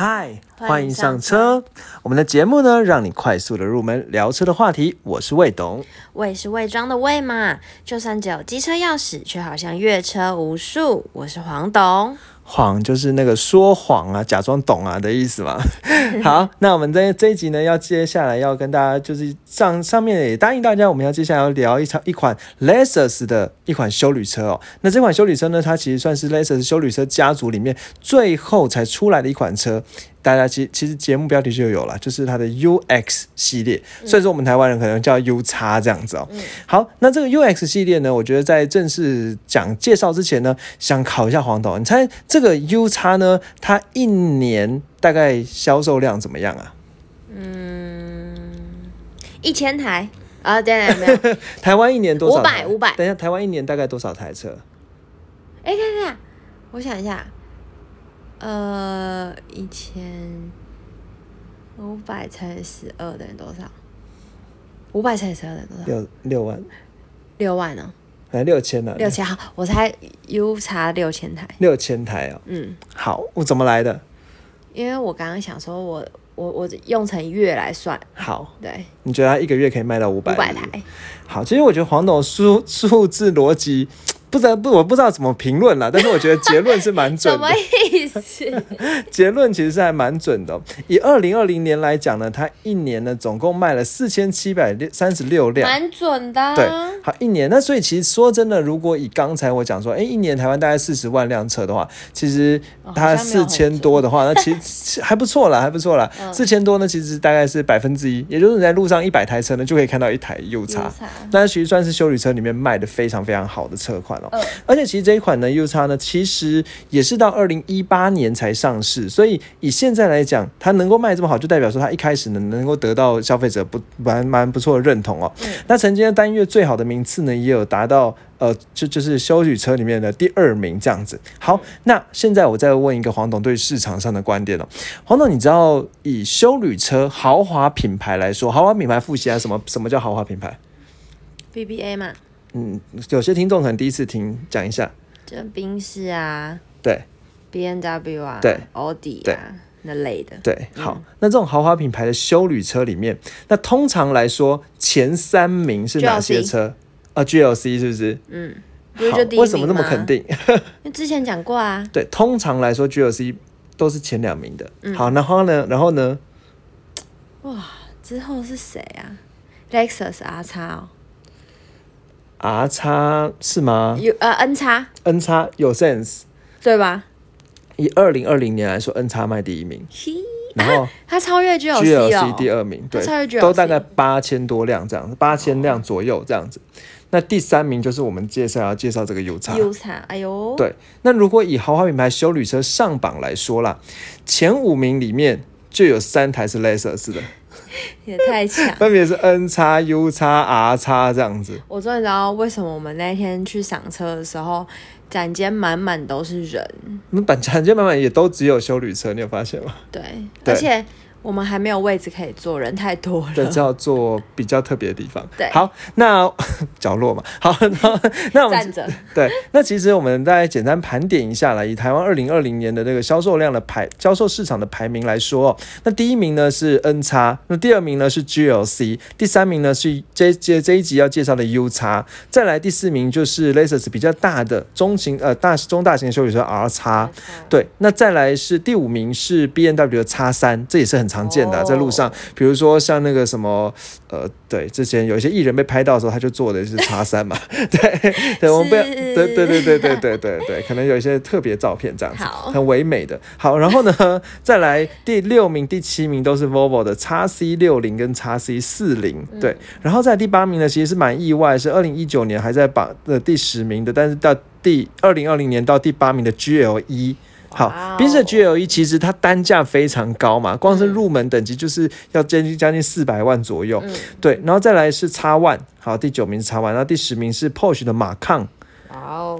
[0.00, 1.64] 嗨，欢迎上上车。
[2.04, 4.96] 我们的节目呢，让你快速的入门聊车的话题。
[5.02, 5.84] 我是魏董。
[6.12, 11.04] 魏是魏庄的魏嘛，就算只有机车钥匙，却好像阅车无数。
[11.12, 12.16] 我是黄董，
[12.50, 15.60] 谎就是那个说谎啊，假装懂啊的意思嘛。
[16.24, 24.60] 好，那我们这这一集呢，要接下来要跟大家就是上上面也答应大家，我们要接下来要聊一场一款 Lexus 的一款修旅车哦。
[24.80, 29.84] 那这款修旅车呢，它其实算是 Lexus 修旅车家族里面最后才出来的一款车。
[30.20, 36.28] 大家其其实节目标题就有了，就是它的 UX 系列，所以说我们台湾人可能叫 U 叉这样子哦。
[36.66, 46.74] 好，那这个 UX 系列呢，我觉得在正式讲介绍之前呢，想考一下黄董，你猜这个 U 叉呢，它一年大概销售量怎么样啊？
[47.34, 48.34] 嗯，
[49.40, 50.08] 一千台
[50.42, 54.58] 啊，对对没有， 台湾一年多少台？500 500等一下，台湾一年大概多少台车？
[55.62, 56.16] 哎，看看，
[56.70, 57.26] 我想一下，
[58.38, 60.50] 呃，一千
[61.76, 63.64] 五百乘以十二等于多少？
[64.92, 65.84] 五百乘以十二等于多少？
[65.86, 66.62] 六六万，
[67.38, 67.92] 六万呢？
[68.30, 68.94] 还六千呢？
[68.98, 69.92] 六千好，我猜
[70.26, 71.48] U 差六千台。
[71.58, 72.40] 六千台哦。
[72.44, 74.00] 嗯，好，我怎么来的？
[74.74, 80.34] 因为我刚刚想说我，我我用成月来算，好，对，你觉得它一个月可以卖到五百？
[80.34, 80.82] 五百台。
[81.26, 83.88] 好，其实我觉得黄董数数字逻辑
[84.30, 87.56] 不知道不我不知道怎么评论啦，但是我觉得结论是蛮准什么的，
[87.90, 88.20] 意思？
[89.10, 95.68] 结论其实是还蛮准的哦、以二零二零年来讲呢，它一年呢总共卖了四千七百三十六辆。
[95.68, 96.54] 蛮准的、啊。
[96.54, 96.66] 对，
[97.02, 97.48] 好一年。
[97.50, 102.60] 那所以其实说真的，如果以刚才我讲说，哎，一年台湾大概四十万辆车的话，其实
[102.94, 106.10] 它四千多的话，那其实还不错啦，还不错啦。
[106.20, 110.90] 嗯四千多呢，其实大概是百分之一，也就是你在路上一百台车呢，就可以看到一台 U 叉。
[111.32, 114.28] 那其实算是修理车里面卖的非常非常好的车款哦。
[114.32, 125.32] 嗯而且其实这一款呢 U 叉呢，其实也是到二零一八年才上市，所以以现在来讲，它能够卖这么好，就代表说它一开始呢能够得到消费者不蛮蛮不错的认同哦。
[125.66, 131.18] 那曾经的单月最好的名次呢，也有达到呃，就就是修旅车里面的第二名这样子。
[131.40, 134.68] 好，那现在我再问一个黄董对市场上的观点哦。
[135.04, 140.58] 黄董，你知道以修旅车豪华品牌来说，豪华品牌复习啊，什么什么叫豪华品牌
[141.54, 142.12] ？BBA 嘛，
[142.54, 144.90] 嗯，有些听众可能第一次听，讲一下。
[145.26, 147.02] 就宾士啊、对
[147.50, 150.36] B N W 啊、对奥迪对啊那类的。
[150.42, 156.74] 对，好，那这种豪华品牌的修旅车里面，那通常来说前三名是哪些车？
[157.14, 158.18] 啊，GLC 是不是？
[158.28, 158.54] 嗯，
[158.94, 160.06] 不是好就第一名吗为什么那么肯？
[160.06, 160.24] 定？
[160.82, 161.84] 因为之前讲过啊。
[161.92, 163.34] 对，通常来说 GLC
[163.76, 164.70] 都是前两名的。
[164.82, 166.18] 嗯好，然后呢，然后呢？
[167.42, 167.64] 哇，
[168.02, 169.18] 之后是谁啊
[169.70, 170.88] ？Lexus R 叉哦，
[172.38, 176.22] R 叉是吗有呃 N 叉？N 叉有 sense。
[176.60, 177.04] 对吧？
[177.76, 179.86] 以二零二零年来说，N 叉卖第一名，
[180.54, 182.34] 然后它超越 GLC 哦。
[182.36, 186.60] 第二名，对都大概八千多辆这样，八千辆左右这样子。
[187.10, 189.56] 那第三名就是我们介绍要介绍这个 U 叉。
[189.56, 193.78] U 叉，哎呦，对，那如果以豪华品牌修旅车上榜来说啦，
[194.26, 197.22] 前五名里面就有三台是 Lexus 的，
[198.04, 198.74] 也太强。
[198.76, 201.60] 分别是 N 叉、U 叉、R 叉这样子。
[201.68, 204.66] 我终于知道为什么我们那天去赏车的时候，
[205.10, 206.64] 展间满满都是人。
[207.10, 209.74] 我们板产间满满也都只有修旅车，你有发现吗？
[209.90, 210.02] 对，
[210.44, 210.84] 对而且
[211.22, 213.50] 我们还没有位置可以坐，人太多对，了。
[213.50, 215.26] 叫做比较特别的地方。
[215.36, 216.30] 对好，那
[216.78, 217.54] 角落嘛， 好，
[218.32, 237.10] 那我们站着，对，那其实我们大概简单盘点一下了，以台湾二零二零年的那个销售量的排销售市场的排名来说，那第一名呢是 N 叉，那第二名呢是 GLC，第三名呢是这这这一集要介绍的 U 叉，再来第四名就是 Lexus 比较大的中型呃大中大型的修理车 R 叉，
[237.48, 243.72] 对，那再来是第五名是 B N W 的叉三，这也是很常见的在路上，比如说像那个什么
[244.10, 253.18] 呃，对，之前有一些艺人被拍到的时候，他就做的是叉三嘛， 对，对，我们不要，对对对对对对对对，可能有一些特别照片这样子，很唯美的。
[253.36, 267.16] 好，然后呢， 再来第六名、第七名都是 Volvo 的叉 C 六零跟叉 C 四零，对，然后在第八名呢，其实是蛮意外，是二零一九年还在榜的第十名的，但是到第二零二零年到第八名的 GL 一。
[267.50, 278.46] 好宾士 GLE 其实它单价非常高嘛，光是入门等级就是要将近将近四百万左右，嗯，对，然后再来是叉 One，好，第九名是叉 One，然后第十名是 Porsche 的马抗，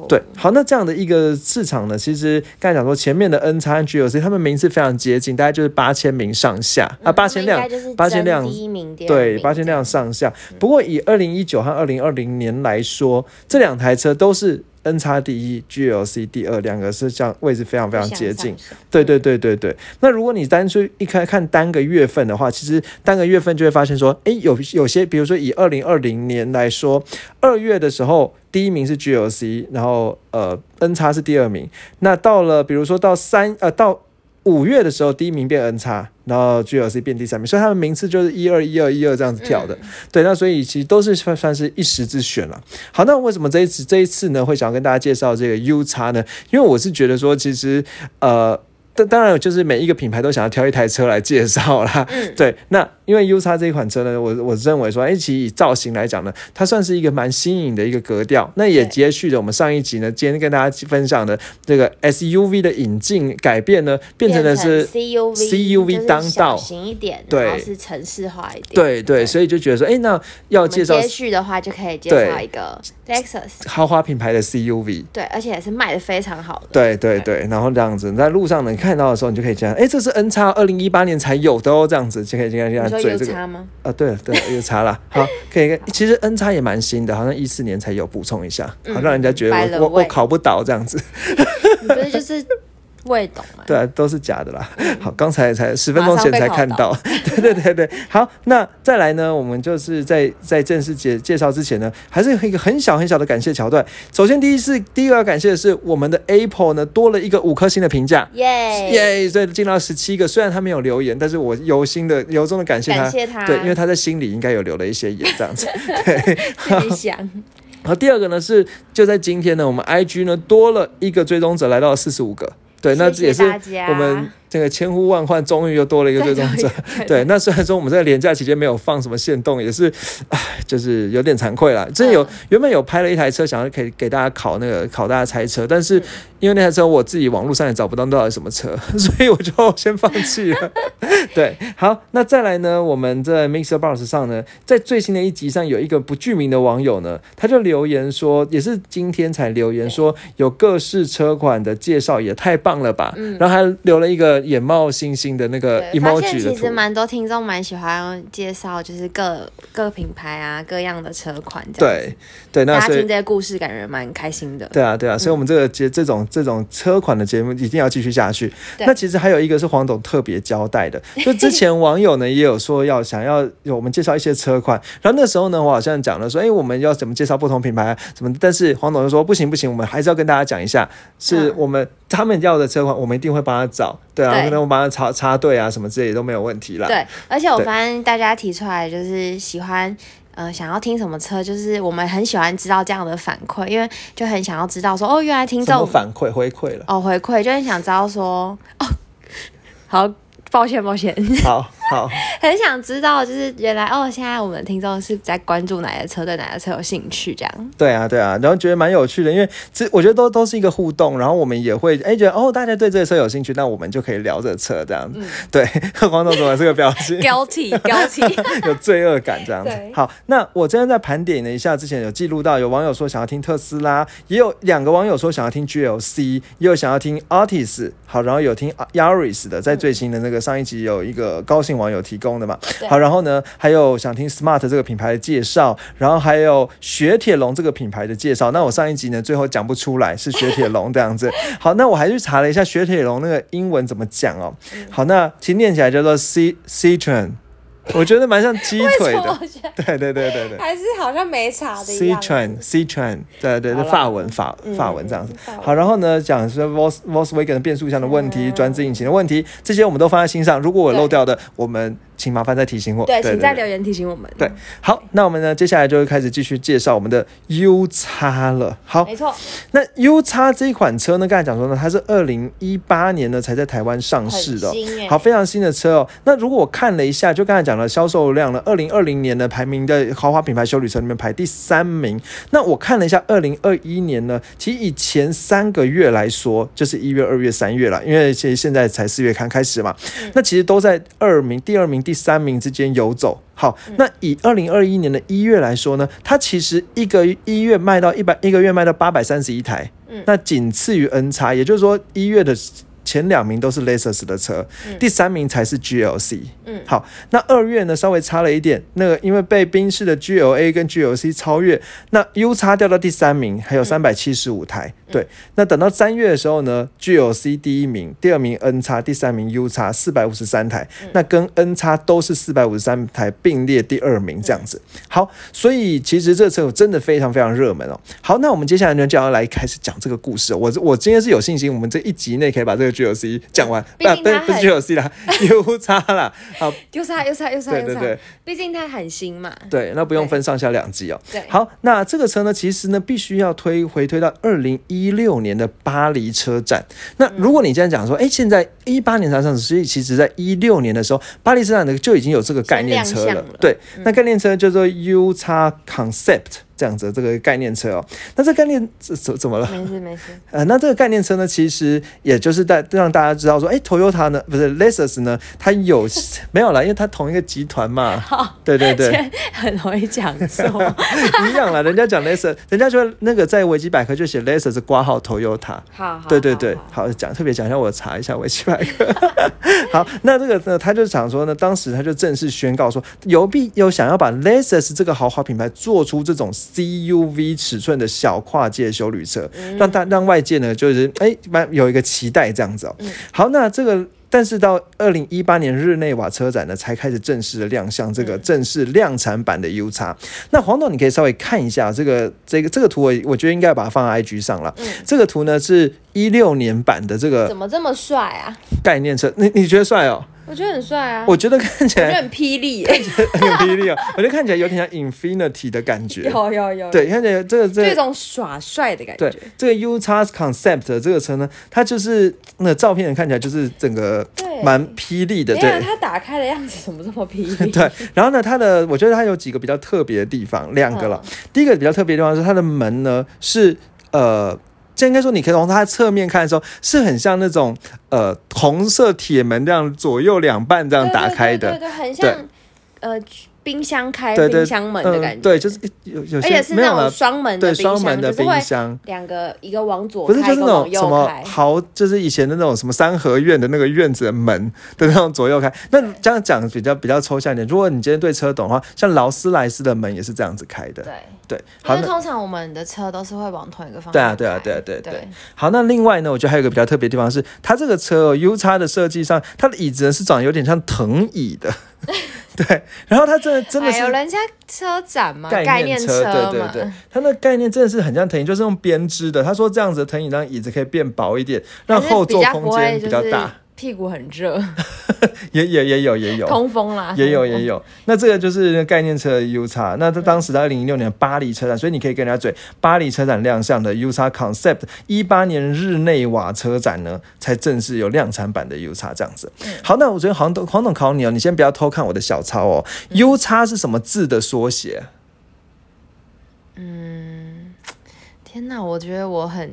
[0.08, 6.90] 对，好，那这样的一个市场呢，其实刚才讲说前面的 N 叉和 GLC，他们名次非常接近，大概就是八千名上下。
[7.02, 7.62] 啊，八千辆，
[7.96, 10.32] 八千辆第一名，对，八千辆上下。
[10.58, 18.54] 不过以二零一九和二零二零年来说，这两台车都是 N 叉第一，GLC 第二，两个是这样位置非常非常接近。
[18.90, 19.76] 对对对对对。
[20.00, 27.02] 那如果你单去一开看单个月份的话，其实单个月份就会发现说，诶，有有些，比如说以二零二零年来说，
[27.40, 31.68] 二月的时候第一名是 GLC，然后呃 N 叉是第二名。
[32.00, 34.00] 那到了比如说到三呃到
[34.44, 39.76] 五月的时候，第一名变 N 叉，然后 GLC 变第三名，所以他们名次就是一二一二一二这样子跳的。
[40.12, 42.62] 对，那所以其实都是算算是一时之选了。
[42.92, 46.24] 好，那为什么这一次这一次呢，会想要跟大家介绍这个 U 叉呢？
[46.50, 47.84] 因为我是觉得说，其实
[48.20, 48.60] 呃。
[48.98, 52.06] 当当然，就是每一个品牌都想要挑一台车来介绍啦。
[52.10, 58.50] 嗯 对，那因为 U 叉这一款车呢，我我认为说，哎，其实以造型来讲呢，它算是一个蛮新颖的一个格调。
[58.56, 68.74] 那也接续了我们上一集呢，今天跟大家分享的这个 SUV 的引进改变呢，变成的是 CUV CUV 当道小型一点，对是城市化一点。
[68.74, 75.04] 对对，所以就觉得说，哎，那要介绍接续的话就可以介绍一个 Lexus，豪华品牌的 CUV。
[75.12, 76.68] 对，而且也是卖的非常好的。
[76.72, 83.46] 对对对，然后这样子，在路上呢看到的时候，你就可以这样，哎，这是 N 叉二零一八年才有的哦，这样子就可以这样这样追这个。
[83.46, 83.66] 吗？
[83.82, 84.98] 啊，对了对了， 有差了。
[85.08, 85.78] 好，可以。
[85.92, 91.00] 其实 N 叉也蛮新的，好像一四年才有，补充一下，好嗯让人家觉得我我我考不倒这样子。
[91.82, 92.44] 你不是就是
[93.04, 93.64] 未懂吗？
[93.66, 94.68] 对啊，都是假的啦。
[95.00, 96.96] 好，刚才才十分钟前才看到。
[97.24, 103.84] 对对对对，好，那再来呢，我们就是在在正式介介绍之前呢，还是有一个很小很小的感谢桥段。
[104.12, 108.28] 首先，第一是第一个要感谢的是我们的 Apple 呢多了一个五颗星的评价。
[108.34, 115.66] 耶耶所以进到十七个，虽然他没有留言，但是我由心的由衷的感谢他，感谢他对，因为他在心里应该有留了一些言，这样子。
[116.04, 122.50] 对，自己想，然后第二个呢是就在今天呢，我们 IG 呢多了一个追踪者，来到了四十五个。
[122.80, 126.70] 对，那谢谢也是我们这个千呼万唤，终于又多了一个追踪者。
[127.06, 129.92] 对，那虽然说我们在廉假期间没有放什么限动，也是，
[130.28, 131.86] 唉， 就是有点惭愧啦。
[131.94, 136.02] 之前有、嗯原本有拍了一台车，想要给给大家考那个考大家猜车，但嗯是
[136.40, 140.72] 因为那台车我自己网络上也找不到到底什么车， 所以我就先放弃了。
[141.34, 156.70] 对，好，那再来呢，我们在 Mixer Box 上呢，在最新的一集上有一个不具名的网友呢，他就留言说，也是今天才留言说，有各式车款的介绍也太棒了吧，然后还留了一个眼冒星星的那个 emoji 其实。
[156.70, 161.96] 蛮多听众蛮喜欢介绍，就是各各品牌啊、各样的车款这样。
[161.96, 162.16] 对
[162.52, 164.68] 对，那大家听这些故事，感觉蛮开心的。
[164.68, 168.52] 对啊，对啊，所以我们这个节这种这种车款的节目一定要继续下去。
[168.78, 180.88] 那其实还有一个是黄董特别交代的， 就之前网友呢也有说要想要我们介绍一些车款，然后那时候呢我好像讲了说，哎，我们要怎么介绍不同品牌啊什么，但是黄董就说不行不行，我们还是要跟大家讲一下，
[181.18, 186.86] 是嗯我们他们要的车款，我们一定会帮他找，对啊，对可能我帮他插插队啊什么之类的都没有问题啦。
[186.86, 189.96] 对，而且我发现大家提出来就是喜欢。
[190.34, 196.84] 呃，想要听什么车，就是我们很喜欢知道这样的反馈，因为就很想要知道说，哦，原来听众反馈回馈了？
[196.86, 198.86] 哦回馈，就很想知道说，哦，
[199.88, 200.08] 好，
[200.50, 201.14] 抱歉抱歉，
[201.44, 202.08] 好 好，
[202.40, 207.70] 很想知道，就是原来哦，现在我们听众是在关注哪些车，对哪些车有兴趣，这样。
[207.76, 215.20] 对啊，对啊，然后觉得蛮有趣的，因为这我觉得都都是一个互动，然后我们也会哎觉得哦，大家对这个车有兴趣，那我们就可以聊这车这样子。
[215.50, 215.64] 对，
[216.08, 219.92] 黄总怎么这个表情？Guilty Guilty，有罪恶感这样子对。
[219.94, 232.58] 好，那我今天在盘点了一下，之前有记录到有网友说想要听特斯拉，也有两个网友说想要听 GLC，也有想要听 Artis，好，然后有听 Yaris 的，在最新的那个上一集有一个高兴网友提供的嘛。
[232.88, 238.50] 好，然后呢，还有想听 Smart 这个品牌的介绍，然后还有雪铁龙这个品牌的介绍。
[238.50, 241.30] 那我上一集呢，最后讲不出来是雪铁龙这样子。
[241.58, 244.54] 好，那我还去查了一下雪铁龙那个英文怎么讲哦。
[244.90, 247.32] 好，那其实念起来叫做 C Citroen，
[247.98, 249.38] 我觉得蛮像鸡腿的。
[249.76, 250.58] 对对对对对。
[250.58, 255.32] 还是好像没查的 C train C train，对对对，法文法嗯法文这样子。
[255.62, 260.60] 好，然后呢，讲说 Vos Volkswagen 的变速箱的问题、转子引擎的问题，这些我们都放在心上。
[260.60, 263.06] 如果我漏掉的，我们请麻烦再提醒我。
[263.06, 264.30] 对，请在留言提醒我们。
[264.36, 264.50] 对，
[264.82, 268.76] 好，那我们呢，接下来就会开始继续介绍我们的 U 叉了。
[268.84, 269.34] 好，没错，
[269.70, 274.70] 那 U 叉这一款车呢，刚才讲说呢，它是二零一八年呢才在台湾上市的
[275.08, 276.08] 好，非常新的车哦。
[276.24, 282.20] 那如果我看了一下，就刚才讲了销售量呢，二零二零年呢排名的豪华品牌修理车里面排第三名。
[282.50, 289.94] 那我看了一下，二零二一年呢，其实以前三个月来说，就是一月、二月、三月了，因为其实现在才四月刚开始嘛，
[290.34, 293.38] 那其实都在二名、第二名、第三名之间游走。
[293.52, 300.22] 好，那以二零二一年的一月来说呢，它其实一个一月卖到一百，一个月卖到八百三十一台，嗯。
[300.24, 302.56] 那仅次于 N 叉，也就是说一月的
[303.08, 304.66] 前两名都是 Lexus 的车，
[305.00, 306.40] 第三名才是 GLC。
[306.66, 314.92] 嗯好，那二月呢稍微差了一点，那个因为被宾士的 GLA 跟 GLC 超越，那 U 叉掉到第三名，还有三百七十五台。
[315.10, 324.78] 对，那等到三月的时候呢，GLC 第一名，第二名 N 叉，第三名 U 叉，四百五十三台，那跟 N 叉都是四百五十三台并列第二名这样子。
[325.08, 327.98] 好，所以其实这车真的非常非常热门哦。
[328.20, 330.58] 好，那我们接下来呢就要来开始讲这个故事、哦。
[330.58, 335.12] 我我今天是有信心，我们这一集内可以把这个 GLC 讲完，毕竟不不是它很 GLC 啦，
[335.50, 336.32] U 叉啦。
[336.58, 339.54] 好，，U 差 U 差 U 差又差对对对，毕竟它很新嘛。
[339.70, 341.20] 对，那不用分上下两集哦。
[341.30, 346.84] 对好，那这个车呢，其实呢，必须要推回推到二零一六年的巴黎车展。
[347.18, 353.44] 那如果你这样讲说，哎、现在一八年才上市，所以其实在一六年的时候，巴黎车展呢就已经有这个概念车了。
[353.60, 355.46] 对，那概念车叫做 U x
[355.86, 358.04] Concept 这样子的这个概念车哦。
[358.36, 359.68] 那这概念怎怎怎么了？
[359.70, 366.08] 没事没事， 呃，那这个概念车呢，其实也就是在让大家知道说，哎，Toyota 呢，不是 Lexus 呢，它有
[366.52, 366.80] 没有啦？
[366.80, 368.24] 因为它同一个集团嘛。
[368.64, 370.64] 对对对，很容易讲错。
[371.50, 371.82] 一样啦。
[371.82, 375.80] 人家讲 Lexus，人家就那个在维基百科就写 Lexus 挂号 Toyota。
[375.90, 379.06] 好，好对对对，好好讲特别讲一下，我查一下维基百科。
[379.92, 392.96] 好，那这个呢，他就想说呢，当时他就正式宣告说，有必有想要把 Lexus 这个豪华品牌做出这种 CUV 尺寸的小跨界修旅车，让大让外界呢就是哎蛮有一个期待这样子哦。
[393.32, 394.06] 好，那这个。
[394.30, 400.14] 但是到二零一八年日内瓦车展呢，才开始正式的亮相这个正式量产版的 U 叉。
[400.50, 404.74] 那黄董，你可以稍微看一下这个这个这个图我，我觉得应该把它放在 IG 上了。
[405.02, 408.54] 这个图呢是一六年版的这个怎么这么帅啊？
[408.84, 410.22] 概念车，你你觉得帅哦？
[410.48, 413.02] 我觉得很帅啊，我觉得看起来我觉得很霹雳耶。
[413.34, 416.22] 很霹雳哦，我觉得看起来有点像 Infinity 的感觉。
[416.22, 419.38] 有有有，对，看起来这个这这种耍帅的感对觉。
[419.56, 425.80] 这个 U x Concept 的这个车呢，它就是那照片看起来就是整个对蛮霹雳的，对。
[425.80, 427.70] 它打开的样子怎么这么霹雳？
[427.70, 431.22] 对，然后呢，它的我觉得它有几个比较特别的地方，两个了。
[431.52, 433.76] 第一个比较特别的地方是它的门呢是
[434.10, 434.58] 呃，
[434.98, 437.76] 这应该说你可以从它侧面看的时候，是很像那种
[438.08, 442.48] 呃红色铁门这样左右两半这样打开的，对对对，很像
[442.98, 443.20] 呃
[443.68, 445.40] 冰箱开冰箱门的感觉。
[445.40, 448.98] 嗯对，就是有有而些且是那种双门的对冰箱，双门的冰箱。
[449.04, 451.42] 两个一个往左不是，就是那种什么开。
[451.44, 455.70] 豪，就是以前的那种什么三合院的那个院子的门的那种左右开。
[455.92, 457.66] 那这样讲比较比较抽象一点。
[457.66, 461.02] 如果你今天对车懂的话，像劳斯莱斯的门也是这样子开的。
[461.02, 461.12] 对，
[461.46, 465.28] 对，好，为通常我们的车都是会往同一个方向对啊，对啊，对啊，对啊对对。
[465.54, 471.70] 好，那另外呢，我觉得还有一个比较特别的地方是，它这个车、哦、U 叉的设计上，它的椅子呢是长得有点像藤椅的。
[472.56, 479.42] 对，然后他真的真的是哎呦，人家车展嘛，概概念念车，对对，对，他那概念真的是很像藤椅，就是用编织的。
[479.42, 483.52] 他说这样子的藤椅让椅子可以变薄一点，让后座空间比较大。
[483.78, 484.60] 屁股很热，
[485.52, 486.48] 也也也有也有。
[486.48, 499.52] 通风啦，也有也有，那这个就是概念车的 U 叉，那它当时在二零一六年巴黎车展，所以你可以跟人家嘴，巴黎车展亮相的 U 叉 Concept，一八年日内瓦车展呢才正式有量产版的 U 叉这样子。
[499.84, 505.04] 好，那我觉得黄董黄董考你哦，你先不要偷看我的小抄哦，U 叉是什么字的缩写？
[506.74, 507.72] 嗯
[508.42, 509.72] 天哪，我觉得我很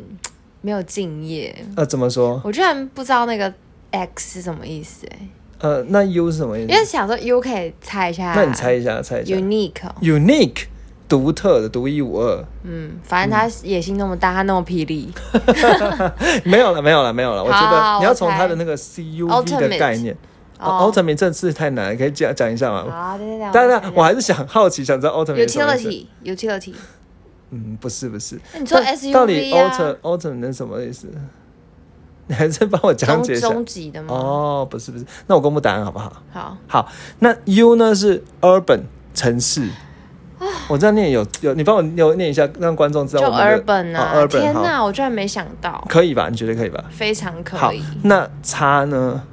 [0.62, 2.40] 没有敬业，呃，怎么说？
[2.44, 3.52] 我居然不知道那个
[3.96, 5.20] X 是什么意思哎，
[5.60, 6.78] 呃，那 U 是什么意思因？
[6.78, 9.36] 为想说 U 可以猜一下，那你猜一下，猜一下。
[9.36, 10.66] unique，哦 Unique，
[11.08, 12.44] 独特的，独一无二。
[12.64, 15.10] 嗯，反正他野心那么大，他那么霹雳，
[16.46, 17.44] 没有了，没有了，没有了。
[17.44, 20.16] 我觉得你要从他的那个 CUV 的概念。
[20.58, 22.86] 哦 Ultimate 这次太难了，可以讲讲一下吗？
[22.90, 25.60] 好，对对对，当然想，我还是想好奇，想知道是什么意思。
[25.60, 26.74] utility utility，
[27.52, 28.40] 嗯，不是不是。
[28.54, 31.10] 那你说到到底 SUV 啊 Ultimate Ultimate 是什么意思？
[32.28, 33.50] 你 还是帮我讲解一下。
[33.50, 34.14] 终极的吗？
[34.14, 36.12] 哦，不是不是，那我公布答案好不好？
[36.32, 36.88] 好，好，
[37.20, 38.82] 那 U 呢是 urban
[39.14, 39.70] 城市。
[40.68, 46.28] 我这样念有有，你帮我念念一下，让观众知道就我们的 urban 啊，哦 urban 天哪，我居然没想到，可以吧？
[46.30, 46.84] 你觉得可以吧？
[46.90, 49.24] 非常可以，，那叉呢？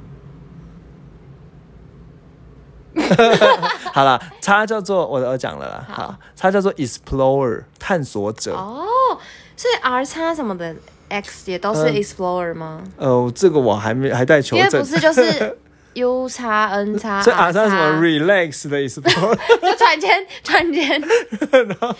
[3.93, 8.55] 好了，叉叫做我我讲了啦，好好，叉叫做 explorer 探索者。
[8.55, 8.85] 哦，
[9.57, 10.75] 所以 R 叉什么的
[11.21, 12.81] X 也都是嗯 Explorer 吗？
[12.97, 14.85] 呃，这个我还没还待求证因为不。
[14.85, 15.57] 是就是
[15.93, 20.89] U 叉 N 叉， 所以 R 叉叉什么 relax 的 explorer， 就突然间突然间
[21.51, 21.95] 然后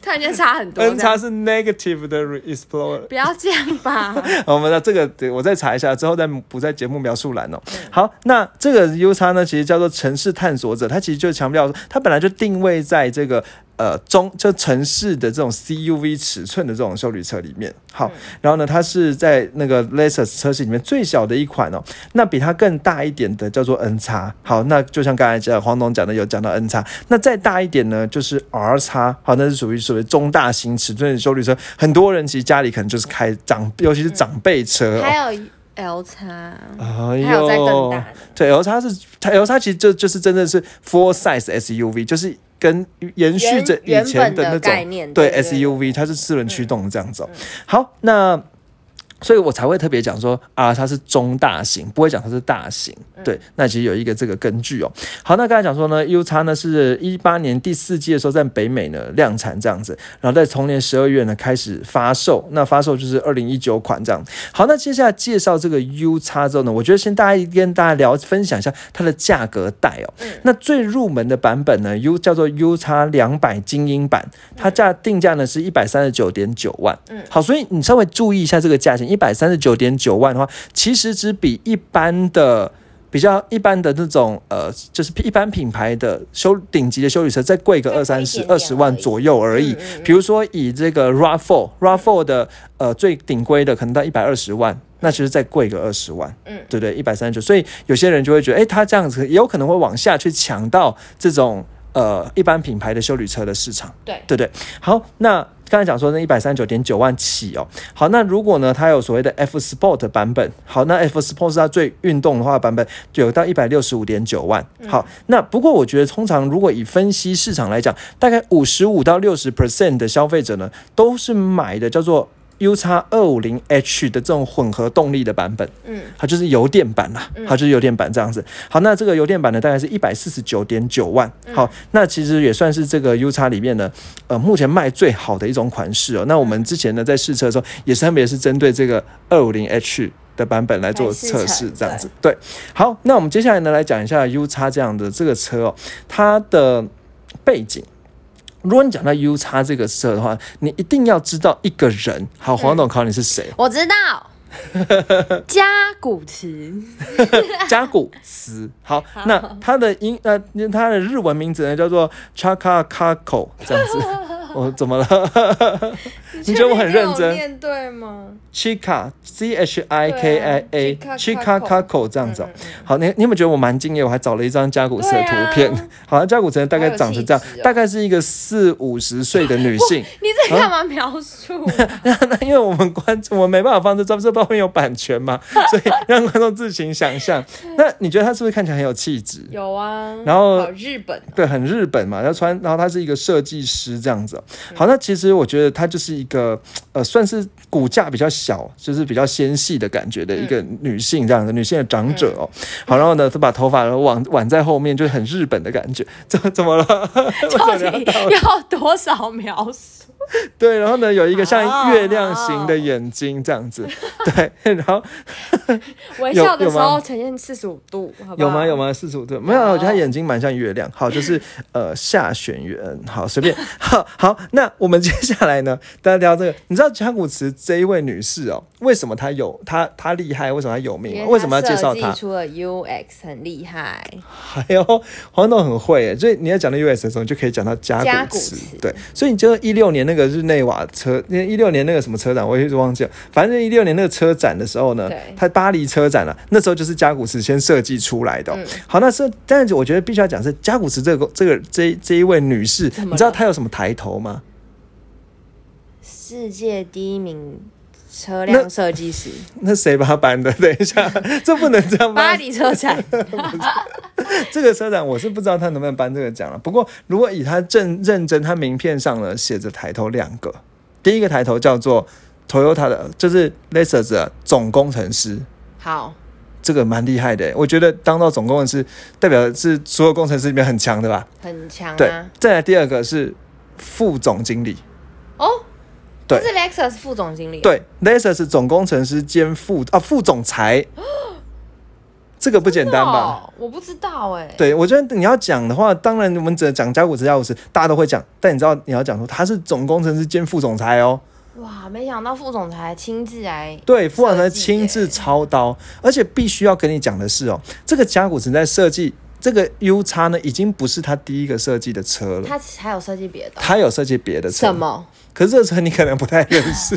[0.00, 3.00] 突然间差很多 N 这样，叉是 negative 的 explorer。
[3.08, 4.14] 不要这样吧？
[4.46, 7.60] 我们的这个对我再查一下，之后再补在节目描述栏哦。
[7.90, 13.44] 好，那这个 U 叉呢，其实叫做城市探索者，它其实就强调说，它本来就定位在这个
[13.76, 17.74] 呃中就城市的这种 CUV 尺寸的这种修旅车里面。
[17.92, 21.82] 好，然后呢，它是在那个 Lexus 车系里面最小的一款哦。
[22.12, 24.34] 那比它更大一点的叫做 N 叉。
[24.42, 26.84] 好，那就像刚才讲黄总讲的，有讲到 N 叉。
[27.08, 29.16] 那再大一点呢，就是 R 叉。
[29.22, 31.56] 好，那是属于属于中大型尺寸的修旅车。
[31.78, 35.00] 很多人其实家里可能就是开长，尤其是长辈车。
[35.00, 35.40] 还有
[35.76, 36.26] L 叉，
[36.78, 36.84] 哎
[37.24, 38.04] 还有再更大。
[38.34, 38.88] 对，L 叉是
[39.20, 47.28] 它 L 叉其实就就是真的是 full size SUV，就是跟延续着以前的那种对 SUV，它是四轮驱动这样子哦。
[47.66, 48.42] 好，那。
[49.24, 52.94] 所以我才会特别讲说啊，它是中大型，不会讲它是大型。
[53.24, 54.92] 对，那其实有一个这个根据哦。
[55.22, 64.22] 好，那刚才讲说呢，U 叉呢是一八年第四季的时候在北美呢量产这样子，然后在同年十二月呢开始发售，那发售就是二零一九款这样。
[64.52, 70.12] 好，那接下来介绍这个 U 叉之后呢，我觉得先大家跟大家聊分享一下它的价格带哦。
[70.42, 76.98] 那最入门的版本呢，U 叫做 U 叉两百精英版，它价定价呢是一百三十九点九万。
[77.08, 82.70] 嗯，好，所以你稍微注意一下这个价钱，一百三十九点九万的话，其实只比一般的。
[83.14, 89.72] 比较一般的那种呃，就是一般品牌的修顶级的修理车，再贵个二三十、二十万左右而已。
[90.02, 96.92] 比如说以这个 RAV4，RAV4 的呃最顶规的可能到一百二十万，那其实再贵个二十万，嗯，对不对？
[96.96, 104.50] 一百三十九，所以有些人就会觉得，哎，他这样子也有可能会往下去抢到这种呃一般品牌的修理车的市场，对对不对？
[104.80, 105.46] 好，那。
[105.70, 114.64] 刚才讲说那一百三十九点九万起哦，好，那如果呢它有所谓的 F Sport 版本，好，那 F Sport 是它最运动的话版本，就有到一百六十五点九万。
[114.86, 122.28] 好，那不过我觉得通常如果以分析市场来讲，大概五十五到六十 percent 的消费者呢，都是买的叫做。
[122.64, 128.44] U 叉二五零 H 的这种混合动力的版本，嗯，它就是油电版啦，它就是油电版这样子。
[128.70, 131.30] 好，那这个油电版呢，大概是一百四十九点九万。
[131.52, 133.92] 好，那其实也算是这个 U 叉里面呢，
[134.28, 136.24] 呃，目前卖最好的一种款式哦。
[136.26, 142.08] 那我们之前呢在试车的时候，也是特别是针对这个二五零 H 的版本来做测试，这样子。
[142.20, 142.36] 对，
[142.72, 145.74] 好，那我们接下来呢来讲一下 U 叉这样的这个车哦，
[146.08, 146.84] 它的
[147.44, 147.84] 背景。
[148.64, 152.26] 如果你讲到 U 叉这个色的话，你一定要知道一个人。
[152.38, 153.52] 好，黄董考你是谁？
[153.56, 153.94] 我知道，
[155.46, 155.62] 加
[156.00, 156.72] 古词，
[157.68, 158.70] 加古茨。
[158.82, 160.38] 好，那他的英呃，
[160.72, 163.98] 他的日文名字呢叫做 Chaka Kako，这样子。
[164.54, 165.06] 我 怎么了？
[166.46, 167.32] 你觉得我很认真？
[167.34, 172.46] 念对吗？Chika C H I K I A Chika Kako 这样子。
[172.84, 174.04] 好，你你有没有觉得我蛮敬业？
[174.04, 175.72] 我还找了一张加古茨的图片。
[176.06, 179.98] 好像加古茨大概长成这样，大概是一个四五十岁的女性。
[180.20, 181.64] 你在干嘛描述？
[182.04, 187.44] 那那因为我们观众我没办法放这照，这照片有版权嘛， 所以让观众自行想象。
[187.76, 189.40] 那你觉得她是不是看起来很有气质？
[189.50, 190.14] 有啊。
[190.24, 192.22] 然后日本对，很日本嘛。
[192.22, 194.42] 要穿，然后她是一个设计师这样子。
[194.74, 196.60] 好，那其实我觉得她就是一个
[196.92, 202.48] 呃，算是骨架比较小，就是比较纤细的感觉的一个女性这样的女性的长者哦。
[202.86, 206.06] 好，然后呢，她把头发挽挽在后面，就很日本的感觉。
[206.28, 206.84] 怎怎么了？
[207.58, 210.03] 到底要多少描述？
[210.58, 213.86] 对，然后呢，有一个像月亮形的眼睛这样子，
[214.34, 215.02] 对，然后
[216.20, 218.66] 微笑的时候呈现四十五度，有吗？
[218.66, 218.92] 有吗？
[218.92, 219.60] 四十五度没有？
[219.60, 220.90] 我觉得他眼睛蛮像月亮。
[220.94, 221.40] 好，就是
[221.72, 223.54] 呃下弦月，好随便。
[223.78, 226.54] 好，好，那我们接下来呢，大家聊这个。
[226.68, 230.52] 你知道甲骨词这一位女士哦，为什么她有她她厉害？
[230.52, 231.28] 为什么她有名吗？
[231.28, 232.12] 为什么要介绍她？
[232.12, 234.84] 出了 UX 很厉害，还有
[235.32, 238.56] 黄董很会诶，所以你要讲到 UX 的时候，你就可以讲到甲骨词。
[238.80, 240.13] 对，所以你就一六年那个。
[240.14, 243.10] 那个日内瓦车，那一六年那个什么车展，我一直忘记了。
[243.32, 248.56] 反正一六年那个车展的时候呢，它巴黎车展了，那时候就是加古斯先设计出来的。
[248.86, 254.42] 好，那是，但是我觉得必须要讲是加古斯这个这个这这一位女士，你知道她有什么抬头吗？
[256.02, 257.58] 世界第一名。
[258.16, 259.30] 车辆设计师，
[259.62, 260.52] 那谁把他搬的？
[260.52, 261.10] 等一下，
[261.44, 262.14] 这不能这样。
[262.14, 263.02] 巴黎车展，
[264.52, 266.58] 这个车展我是不知道他能不能颁这个奖了。
[266.58, 270.54] 不过，如果以他正认真，他名片上呢写着抬头两个，
[271.02, 272.06] 第一个抬头叫做
[272.48, 275.40] Toyota 的，就是 Lexus 的总工程师。
[275.78, 276.14] 好，
[276.62, 278.86] 这个蛮厉害的，我觉得当到总工程师，
[279.18, 281.26] 代表是所有工程师里面很强的吧？
[281.42, 281.96] 很强。
[281.96, 283.34] 对，再来第二个是
[283.76, 284.76] 副总经理。
[286.24, 286.28] 哦。
[286.28, 287.60] 对，是 Lexus 副总经理。
[287.60, 290.84] 对，Lexus 总工程师兼副啊副总裁，
[292.38, 293.50] 这个不简单吧？
[293.56, 294.52] 我不知道哎。
[294.56, 298.22] 对，我觉得你要讲的话，当然我们只讲加古驰、加古驰，大家都会讲。
[298.40, 301.20] 但你知道你要讲说他是总工程师兼副总裁哦。
[301.56, 303.78] 哇，没想到副总裁亲自来。
[303.86, 309.14] 对，副总裁亲自操刀，而且必须要跟你讲的是哦，这个加古驰在设计。
[309.40, 314.68] 这个 U 叉呢，已经不是他第一个设计的车了，他还有设计别的哦、他有设计别的车。
[314.68, 314.74] 什？
[314.74, 315.06] 么？
[315.34, 316.96] 可是这车你可能不太认识，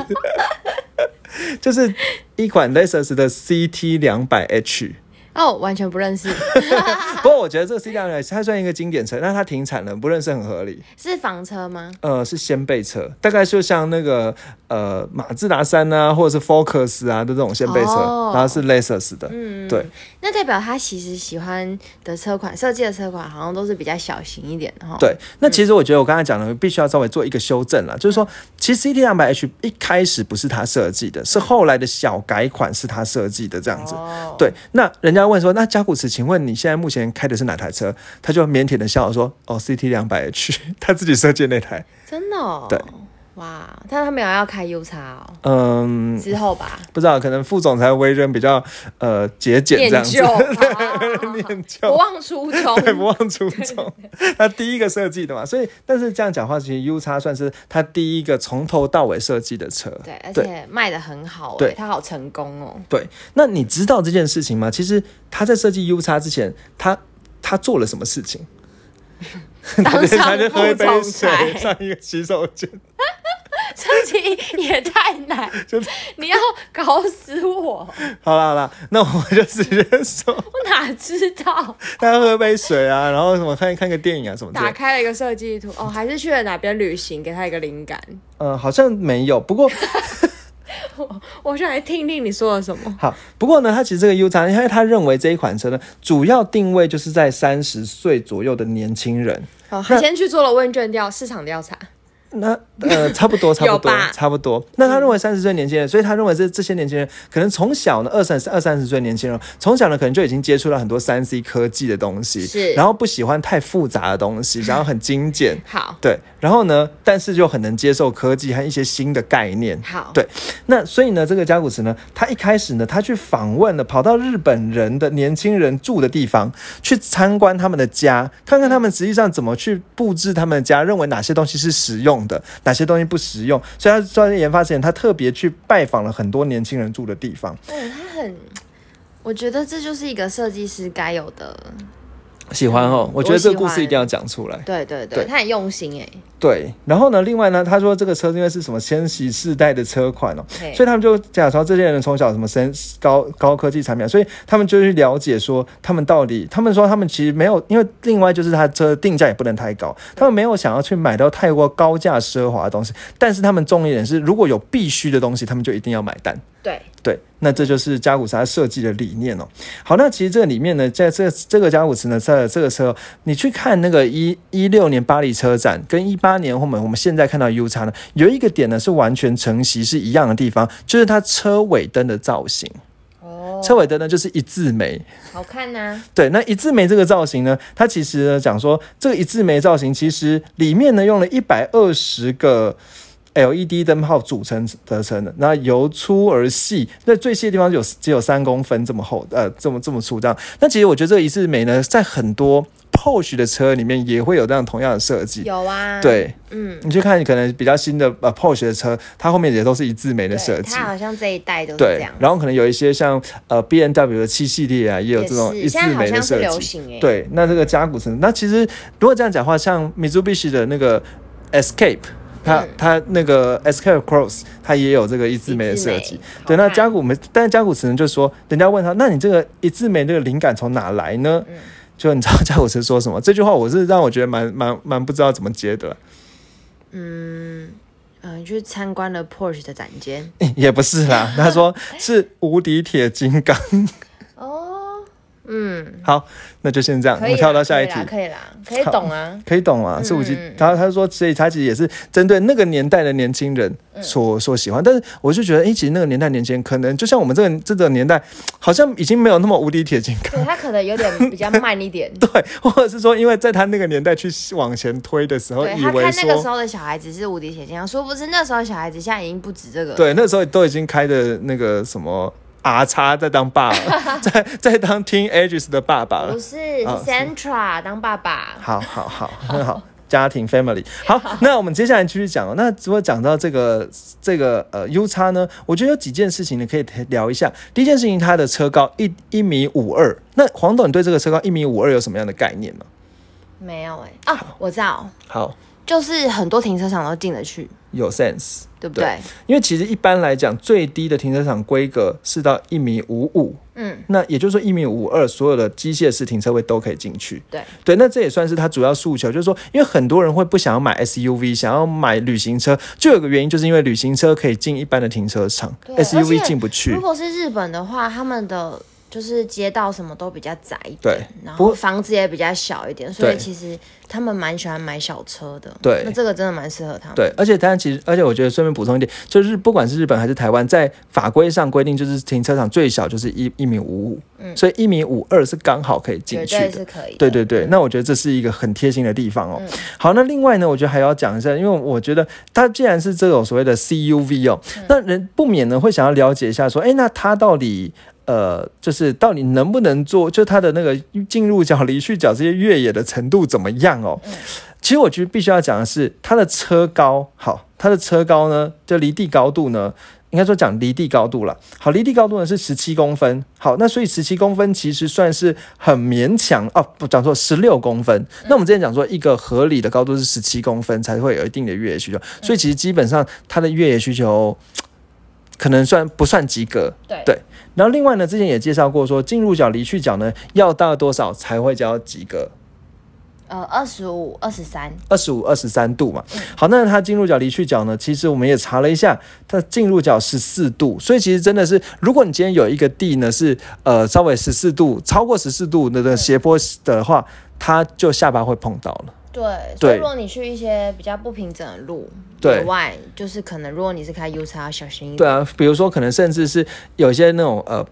[1.60, 1.94] 就是
[2.38, 4.96] 一款 Lexus 的 CT 两百 H。
[5.38, 6.28] 哦，完全不认识，
[7.22, 10.82] 不过我觉得这个百它算一个经典车，但它停产了，不认识很合理。
[10.98, 11.92] 是房车吗？
[12.02, 14.34] 呃，是掀背车，大概就像那个
[14.68, 19.30] 呃马自达三啊，或者是 Focus 啊的这种掀背车，哦然后是 Lexus 的。
[19.32, 19.86] 嗯，对。
[20.22, 33.94] 那代表他其实喜欢的车款设计的车款好像都是比较小型一点的哈。，对，那其实我觉得我刚才讲的必须要稍微做一个修正啦，就是说，其实 CT 两百 H 一开始不是他设计的，是后来的小改款是他设计的这样子。
[33.94, 37.96] 哦，对，那人家问说，那加古驰，请问你现在目前开的是哪台车？
[38.22, 41.86] 他就腼腆的笑说，哦，CT 两百 H，他自己设计那台。
[42.10, 42.68] 真的哦。
[42.70, 42.80] 对。
[43.38, 48.64] 哇，但他没有要开 U 叉哦，嗯，之后吧，不知道，可能副总裁为人比较
[48.98, 50.18] 呃节俭这样子，
[51.36, 52.76] 念旧， 不忘初衷。
[52.82, 53.94] 对，不忘初衷。
[54.40, 59.92] 他第一个设计的嘛，所以但是这样讲话，其实 U 叉算是他第一个从头到尾设计的车。
[60.04, 62.76] 对，而且卖的很好对哎，他好成功哦。
[62.90, 64.72] 对，那你知道这件事情吗？
[64.72, 66.98] 其实他在设计 U 叉之前，他
[67.44, 68.42] 他做了什么事情？
[69.84, 72.70] 当上他就喝一杯副总水，裁， 上一个洗手间。
[73.76, 74.18] 设计
[74.58, 75.50] 也太难，
[76.16, 76.38] 你要
[76.72, 77.88] 搞死我！
[78.22, 81.76] 好啦好啦，那我就直接说，我哪知道？
[82.00, 84.72] 他喝杯水啊，然后什么看看个电影啊什么的打。
[84.72, 88.02] 开了一个设计图，哦，还是去了哪边旅行，给他一个灵感。
[88.40, 89.70] 嗯，好像没有，不过
[91.44, 92.98] 我想来听听你说了什么。
[93.00, 99.44] 好，不过呢，他其实这个 U 叉，因为他认为这一款车呢，主要定位就是在三十岁左右的年轻人。
[99.70, 101.78] 哦，他先去做了问卷调市场调查，
[102.40, 104.64] 那呃， 差不多，差不多，差不多。
[104.76, 112.74] 那他认为三十岁年轻人，所以他认为这这些年轻人可能从小呢，二三二三十岁年轻人，从小呢可能就已经接触了很多三 C 科技的东西，是。
[112.74, 119.82] 然后不喜欢太复杂的东西， 然后很精简，好，对，然后呢，但是就很能接受科技和一些新的概念。
[119.84, 120.28] 好，对
[120.68, 126.52] 那所以呢，这个加古驰呢，他一开始呢，他去访问了，跑到日本人的年轻人住的地方，
[126.84, 132.27] 去参观他们的家，看看他们实际上怎么去布置他们的家，认为哪些东西是实用
[132.64, 133.62] 哪些东西不实用。
[133.78, 137.58] 所以他专业研发之前，他特别去拜访了很多年轻人住的地方。
[137.68, 138.36] 对，他很，
[139.24, 141.56] 我觉得这就是一个设计师该有的，
[142.52, 144.58] 喜欢哦，我觉得这个故事一定要讲出来。
[144.66, 146.08] 对对对，他很用心哎，
[146.40, 166.40] 对，然后呢，另外呢，他说这个车因为是什么千禧世代的车款哦，所以他们就假说这些人从小什么生高高科技产品啊，所以他们就去了解说他们到底，他们说他们其实没有，因为另外就是他车定价也不能太高，他们没有想要去买到太过高价奢华的东西，但是他们重一点是，如果有必须的东西，他们就一定要买单。
[166.64, 169.48] 对，对，那这就是加古驰它设计的理念哦。
[169.84, 172.94] 好，那其实这个里面呢，在这这个加古驰呢，在这个车，
[173.24, 182.70] 你去看那个一一六年巴黎车展跟一八年后面我们现在看到 U 叉呢，有一个点呢是完全承袭是一样的地方，就是它车尾灯的造型。
[183.22, 192.76] 哦，车尾灯呢就是一字眉，好看呐，对，那一字眉这个造型呢，它其实呢讲说这个一字眉造型其实里面呢用了一百二十个。
[193.38, 200.36] LED 灯泡组成得成的，那由粗而细，那最细的地方有只有三公分这么厚，呃，这么这么粗这样。
[200.60, 205.44] 那其实我觉得这个一字眉呢，在很多 Porsche 的车里面也会有这样同样的设计。
[205.44, 210.72] 有啊，，对，嗯，你去看可能比较新的呃 Porsche 的车，它后面也都是一字眉的对设计。
[210.74, 216.42] 它好像这一代都是这样，，然后可能有一些像呃 B N W 的七系列啊，也有也这种一字眉的设计。
[216.42, 218.68] 流行哎，对，那这个加古驰，那其实
[219.00, 221.00] 如果这样讲话，像 Mitsubishi 的那个
[221.52, 222.00] Escape。
[222.44, 226.20] 它嗯它那个 Escape Cross，它也有这个一字眉的设计。
[226.46, 231.44] 对，那加古们，但是加古只能就说，人家问他，那你这个一字眉这个灵感从哪来呢？
[231.48, 231.56] 嗯
[231.98, 233.20] 就你知道加古是说什么？
[233.20, 235.98] 这句话我是让我觉得蛮蛮蛮不知道怎么接的，
[236.92, 237.70] 嗯。
[238.24, 241.32] 嗯，去参观了 Porsche 的展间 也不是啦。
[241.38, 243.56] 他说是无敌铁金刚。
[245.48, 246.26] 哦，嗯，好，
[246.62, 248.20] 那就先这样，我们跳到下一题可。
[248.22, 250.54] 以啦，可以懂啊，可以懂啊，是五 G 嗯。
[250.58, 254.84] 他他说，所以他其实也是针对那个年代的年轻人嗯所所喜欢。
[254.84, 258.22] 但是我就觉得，哎、其实那个年代年轻人可能就像我们这个这个年代，
[258.60, 260.34] 好像已经没有那么无敌铁金刚。
[260.34, 262.12] 对他可能有点比较 慢一点。
[262.20, 272.34] 对，或者是说，因为在他那个年代去往前推的时候，以为他看那个时，候的小孩子是无敌铁金刚，殊不知那时候小孩子现在已经不止这个。，对，那时候都已经开的那个什么
[272.68, 276.40] R 叉在当爸了， 在在当 Teen Ages 的爸爸了不。
[276.40, 278.56] 是是啊是 Centra 当爸爸。
[278.62, 279.82] 好好好，很 好。
[280.10, 280.86] 家庭 family。
[281.06, 282.54] 好，那我们接下来继续讲哦。
[282.56, 283.86] 那如果讲到这个
[284.22, 287.52] 这个呃 U 叉呢，我觉得有几件事情你可以聊一下。
[287.74, 290.18] 第一件事情，它的车高一一米五二。
[290.36, 292.86] 那黄董，你对这个车高一米五二有什么样的概念吗？
[293.60, 295.54] 没有哎、啊，我知道，好，
[295.88, 298.66] 就是很多停车场都进得去，有 sense。
[298.80, 299.18] 对不对？
[299.48, 307.42] 因为其实一般来讲，最低的停车场规格是到一米五五，嗯，那也就是说一米五二，所有的机械式停车位都可以进去。
[307.50, 317.02] 对对，那这也算是它主要诉求，就是说，因为很多人会不想要买 SUV，想要买旅行车，就有个原因，就是因为旅行车可以进一般的停车场，SUV 进不去如。
[317.02, 318.80] 果是日本的话，他们的
[319.18, 323.76] 就是街道什么都比较窄一点，对然后房子也比较小一点，所以其实
[324.08, 325.76] 他们蛮喜欢买小车的。
[325.82, 327.16] 对那这个真的蛮适合他们。
[327.16, 334.22] 对，而且当然其实，而且我觉得顺便补充一点，就是不管是日本还是台湾，在法规上规定，就是停车场最小就是一一米五五、
[334.56, 336.70] 所以一米五二是刚好可以进去的。
[336.70, 337.18] 对是可以的。
[337.18, 339.60] 对对对，那我觉得这是一个很贴心的地方哦。
[339.60, 347.92] 嗯好，那另外呢，我觉得还要讲一下，因为我觉得它既然是这种所谓的 CUV 哦，嗯那人不免呢会想要了解一下，说，哎，那它到底
[348.28, 350.96] 呃，就是到底能不能做，就它的那个
[351.28, 354.22] 进入角、离去角这些越野的程度怎么样哦？
[354.26, 354.34] 嗯
[354.80, 359.92] 其实我觉得必须要讲的是，它的车高，好，它的车高呢，就离地高度呢，
[360.30, 361.58] 应该说讲离地高度了。
[361.80, 363.44] 好，离地高度呢是十七公分。
[363.58, 368.26] 好，那所以十七公分其实算是很勉强哦，不讲错，十六公分。
[368.48, 374.56] 那我们之前讲说，一个合理的高度是十七公分才会有一定的越野需求，所以其实基本上它的越野需求
[375.58, 376.94] 可能算不算及格？
[377.08, 377.42] 对对。
[377.78, 382.50] 然后另外呢，之前也介绍过说，进入角、离去角呢要到多少才会叫及格？
[383.48, 386.24] 呃，二十五、二十三，二十五、二十三度嘛。
[386.56, 387.96] 好，那它进入角、离去角呢？
[387.96, 397.24] 其实我们也查了一下，它进入角十四度，所以其实真的是，如果你今天有一个地呢是呃稍微十四度，超过十四度的的斜坡的话，
[397.60, 399.14] 它就下巴会碰到了。
[399.32, 399.44] 对，
[399.80, 402.10] 所以如果你去一些比较不平整的路，
[402.42, 402.62] 对。
[402.62, 405.18] 以外，就是可能如果你是开 U 叉，要小心一点。
[405.18, 407.86] 对啊，比如说可能甚至是有些那种呃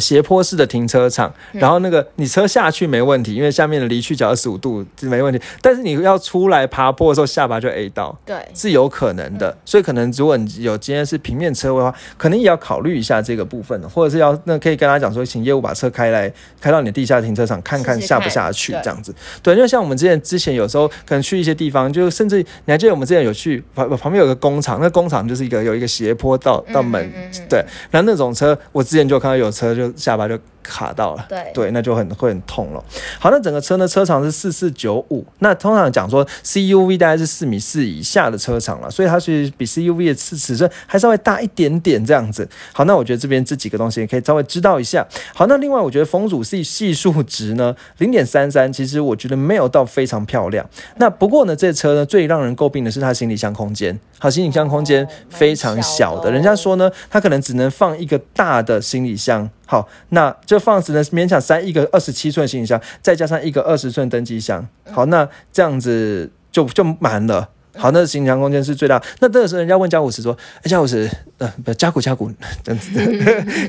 [0.00, 8.16] 斜坡式的停车场，然后那个你车下去没问题，因为下面的离去角二十五度是没问题，但是你要出来爬坡的时候，下巴就 A 到。
[8.24, 8.36] 对。
[8.54, 19.14] 是有可能的，所以可能如果你有今天是平面车位的话，可能也要考虑一下这个部分的，或者是要那可以跟他讲说，请业务把车开来，开到你的地下停车场看看下不下去这样子。
[19.42, 22.36] 对，因为像我们之前之前有时候可能去一些地方，就甚至
[22.66, 27.10] 你还记得我们之前有去旁旁边有个工厂，那工厂就是一个有一个斜坡到到门，
[27.48, 30.38] 对，然后那种车我之前就看到有车就下巴就
[30.68, 31.26] 卡到了。
[31.28, 32.84] 对对，那就很会很痛了。
[33.18, 35.24] 好，那整个车呢，车长是四四九五。
[35.40, 42.48] 那通常讲说 CUV 大概是四米四以下的车长了，所以它其实比 CUV 的尺尺寸还稍微大一点点这样子。
[42.72, 45.06] 好，那我觉得这边这几个东西也可以稍微知道一下。
[45.34, 50.68] 好，那另外我觉得风阻系系数值呢，零点三三，其实我觉得没有到非常漂亮。
[50.96, 53.98] 那不过呢，这车呢最让人诟病的是它行李箱空间。
[54.18, 59.48] 好，行李箱空间哦非常小的，人家说呢，它可能只能放一个大的行李箱。
[59.64, 64.66] 好，那就放只能勉强塞一个二十七寸行李箱，再加上一个二十寸登机箱。
[64.90, 67.48] 好，那这样子就就满了。
[67.76, 69.00] 好，那行李箱空间是最大。
[69.20, 72.28] 那这个时候，人家问加古驰说：“哎，加古驰，呃，不，加古加古，
[72.64, 72.90] 这样子。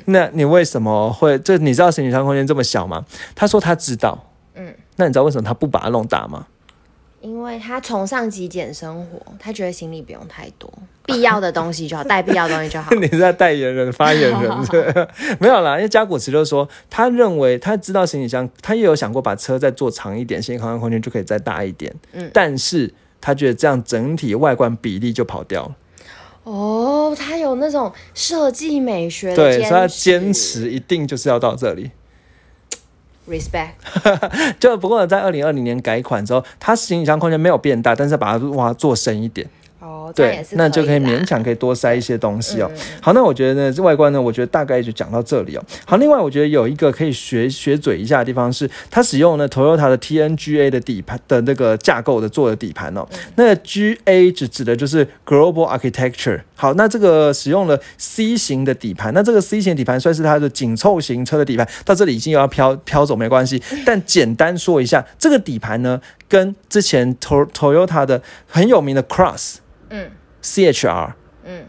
[0.06, 1.38] 那你为什么会？
[1.40, 4.32] 这你知道行李箱空间这么小吗？”他说他知道。
[4.56, 6.48] 嗯，那你知道为什么他不把它弄大吗？
[7.22, 10.72] 因为他崇尚极简生活，他觉得行李不用太多，
[11.10, 12.92] 必要的东西就好，带必要的东西就好。
[12.96, 14.52] 你是在代言人、发言人
[15.40, 21.94] 没有啦，因为加古池就说，他认为他知道行李箱，他也有想过把车再做长一点，行李空间空间就可以再大一点。
[22.14, 25.76] 嗯但是他觉得这样整体外观比例就跑掉了。
[26.44, 31.92] 哦，他有那种设计美学的对，所以他坚持一定就是要到这里。
[33.30, 33.74] respect。
[34.58, 39.48] 就不过在二零二零年改款之后，它行李箱空间没有变大，但是把它哇做深一点。
[39.80, 42.70] 哦，对那就可以勉强可以多塞一些东西哦。
[42.74, 45.64] 嗯好，那我觉得呢，这外观呢，我觉得大概就讲到这里哦。
[45.86, 53.08] 好，另外我觉得有一个可以学学嘴一下的地方是，它使用呢 Toyota 的 TNGA 的底盘的那个架构的做的底盘哦。
[53.36, 56.42] 那个 GA 指指的就是 Global Architecture。
[56.56, 69.56] 好，那这个使用了 C 型的底盘，那这个 C 型底盘算是它的紧凑型车的底盘，到这里已经又要飘飘走没关系， 但简单说一下，这个底盘呢，跟之前 To Toyota 的很有名的 Cross
[69.90, 71.14] 嗯 CHR。
[71.46, 71.66] 嗯，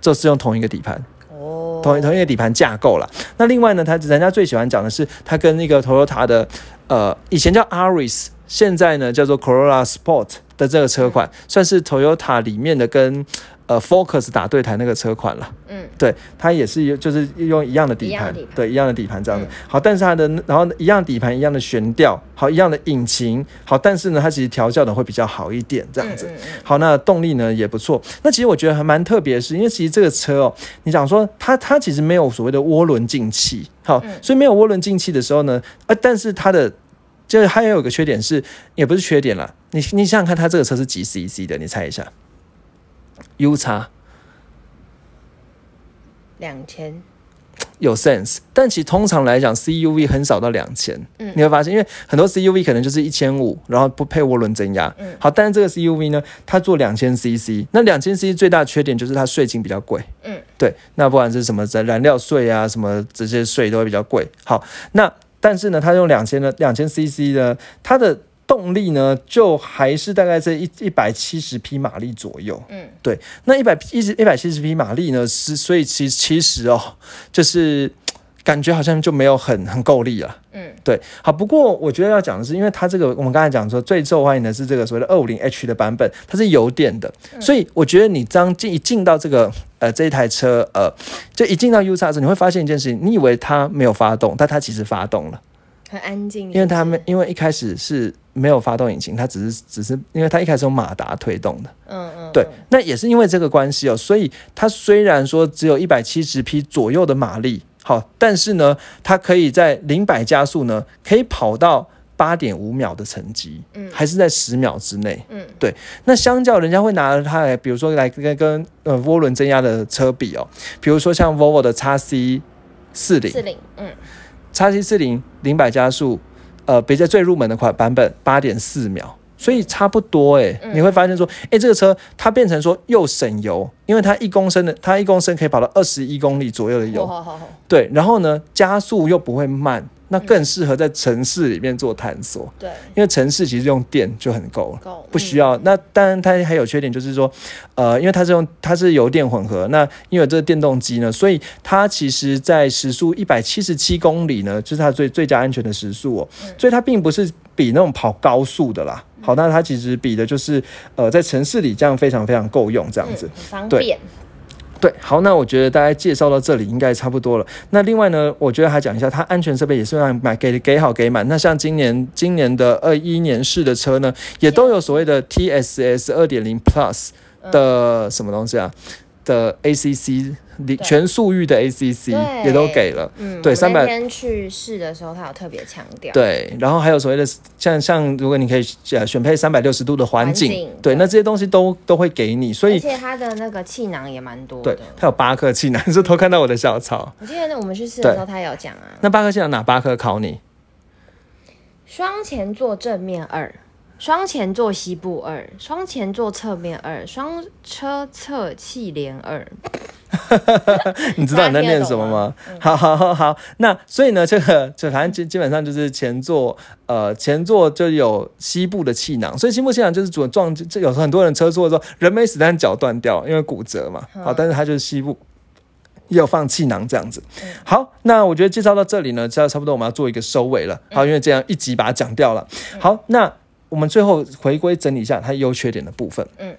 [0.00, 3.06] 就是用同一个底盘，哦，同同一个底盘架构啦。
[3.36, 6.48] 那另外呢，他人家最喜欢讲的是他跟那个 Toyota 的
[6.88, 13.24] 呃以前叫 Aris，现在呢叫做 Corolla Sport 的这个车款，算是 Toyota 里面的跟
[13.70, 15.48] 呃 Focus 打对台那个车款了。
[15.68, 19.46] 嗯，对，它也是有就是用一样的底盘对，一样的底盘这样子。
[19.46, 26.26] 嗯好，但是它的然后一样底盘，一样的悬吊，好，一样的引擎，好，但是呢，它其实调教的会比较好一点，这样子。
[26.26, 28.02] 嗯嗯好，那动力呢也不错。
[28.24, 36.72] 那其实我觉得还蛮特别的是，因为其实这个车哦，你想说它它其实没有所谓的涡轮进气，好，嗯所以没有涡轮进气的时候呢，呃，但是它的
[37.28, 38.42] 就是它也有个缺点是，
[38.74, 39.54] 也不是缺点啦。
[39.70, 41.56] 你你想想看，它这个车是几 CC 的？
[41.56, 42.04] 你猜一下
[43.38, 43.88] ？U 叉
[46.38, 47.02] 两千，
[47.78, 54.94] 有 sense，但其实通常来讲，CUV 很少到两千、嗯你会发现，因为很多 CUV 可能就是一千五，然后不配涡轮增压。
[54.98, 60.02] 嗯好，但是这个 CUV 呢，它做两千 CC，那两千 CC 最大的缺点就是它税金比较贵。
[60.22, 64.26] 嗯，对，那不管是什么燃料税啊，什么这些税都会比较贵。
[64.44, 68.18] 好，那但是呢，它用两千的两千 CC 呢，它的
[68.50, 72.60] 动力呢，就还是大概在一一百七十匹马力左右。
[72.68, 76.80] 嗯，对，那一百一十一百七十匹马力呢，是所以其其实哦，
[77.30, 77.88] 就是
[78.42, 80.36] 感觉好像就没有很很够力了。
[80.50, 87.08] 嗯，对，好，不过我觉得要讲的是，因为它这个我们刚才讲说最受欢迎的是这个所谓的二五零 H 的版本，它是油电的，
[87.40, 90.92] 所以我觉得你当进一进到这个呃这一台车呃，
[91.36, 95.40] 就一进到 U 叉的时候，你会发现一件事情，你以为它没有发动，但它其实发动了。
[95.90, 113.90] 很安静，因为他们因为一开始是没有发动引擎，它只是只是因为它一开始用马达推动的，嗯嗯，对，那也是因为这个关系哦，所以它虽然说只有一百七十匹左右的马力，好，但是呢，它可以在零百加速呢，可以跑到八点五秒的成绩，嗯。
[113.92, 115.20] 还是在十秒之内。
[115.28, 115.74] 嗯，对，
[116.04, 120.46] 那相较人家会拿它来，比如说来跟跟呃涡轮增压的车比哦，
[120.80, 122.42] 比如说像 Volvo 的 x C
[122.92, 123.88] 四零四零，嗯
[124.68, 126.18] x C 四零零百加速，
[126.66, 129.04] 呃，比较最入门的款版本八点四秒，
[129.38, 130.74] 所以差不多诶、嗯。
[130.74, 137.08] 你会发现说，诶，这个车它变成说又省油，因为它一公升的它一公升可以跑到二十一公里左右的油，
[137.66, 144.78] 对，然后呢加速又不会慢，那更适合在城市里面做探索，对，因为城市其实用电就很够了。
[144.84, 145.56] 够不需要。
[145.58, 147.32] 那当然，它还有缺点，就是说，
[147.76, 156.28] 呃，因为它是用它是油电混合，那因为这个电动机呢，所以它其实在时速一百七十七公里呢，就是它最最佳安全的时速哦。
[156.58, 159.02] 所以它并不是比那种跑高速的啦。
[159.22, 160.62] 好，那它其实比的就是
[160.96, 163.26] 呃，在城市里这样非常非常够用这样子。
[163.26, 163.98] 嗯很方对便，
[164.80, 167.46] 对，好，那我觉得大家介绍到这里应该差不多了。
[167.68, 171.26] 那另外呢，我觉得还讲一下，它安全设备也是让买给给好给满。
[171.28, 177.10] 那像今年今年的二一年式的车呢，也都有所谓的 TSS 二点零 Plus
[177.52, 178.70] 的什么东西啊？
[179.24, 180.34] 的 ACC
[180.66, 182.10] 里全速域的 ACC
[182.44, 183.10] 也都给了。
[183.16, 187.24] 嗯，对我那300天去试的时候，他有特别强调，对，然后还有所谓的
[187.58, 194.80] 像像，如果你可以呃选配三百六十度的环境，境对，对那这些东西都都会给你，所以而且它的那个气囊也蛮多对的。
[194.96, 197.12] 它有八颗气囊， 是偷看到我的小草。
[197.20, 200.40] 我记得我们去试的时候，他有讲啊，那八颗气囊哪八颗考你？
[201.86, 203.52] 双前座正面二，
[204.00, 209.46] 双前座膝部二，双前座侧面二，双车侧气帘二。
[211.18, 212.34] 你知道你在念什么吗？
[212.58, 224.02] 好好好好，那所以呢，这个就反正基基本上就是前座，呃，前座就有膝部的气囊，所以膝部气囊就是主撞，这有很多人车祸的时候人没死，但脚断掉，因为骨折嘛。
[224.24, 225.18] 好，但是它就是膝部。
[226.08, 227.22] 也有放气囊这样子，
[227.64, 230.80] 好，那我觉得介绍到这里呢，这差不多我们要做一个收尾了。
[230.90, 232.48] 好，因为这样一集把它讲掉了。
[232.80, 233.32] 好，那
[233.70, 236.26] 我们最后回归整理一下它优缺点的部分。
[236.36, 236.54] 嗯，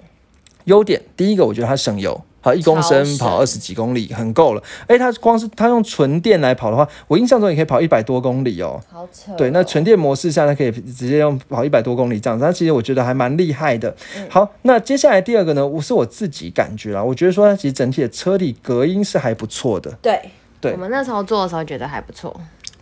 [0.65, 2.19] 优点第一个，我觉得它省油。
[2.43, 4.63] 好，一公升跑二十几公里，很够了。
[4.87, 8.81] 哎，它光是它用纯电来跑的话，我印象中也可以跑一百多公里哦。
[8.89, 12.43] 好扯哦、对，那纯电模式下，它可以直接用跑一百多公里这样子。
[12.43, 13.95] 那其实我觉得还蛮厉害的。
[14.17, 19.91] 嗯好，那接下来第二个呢，我是我自己感觉啦，我觉得说它其实整体的车体隔音是还不错的。
[20.01, 20.19] 对
[20.59, 22.35] 对我们那时候做的时候觉得还不错。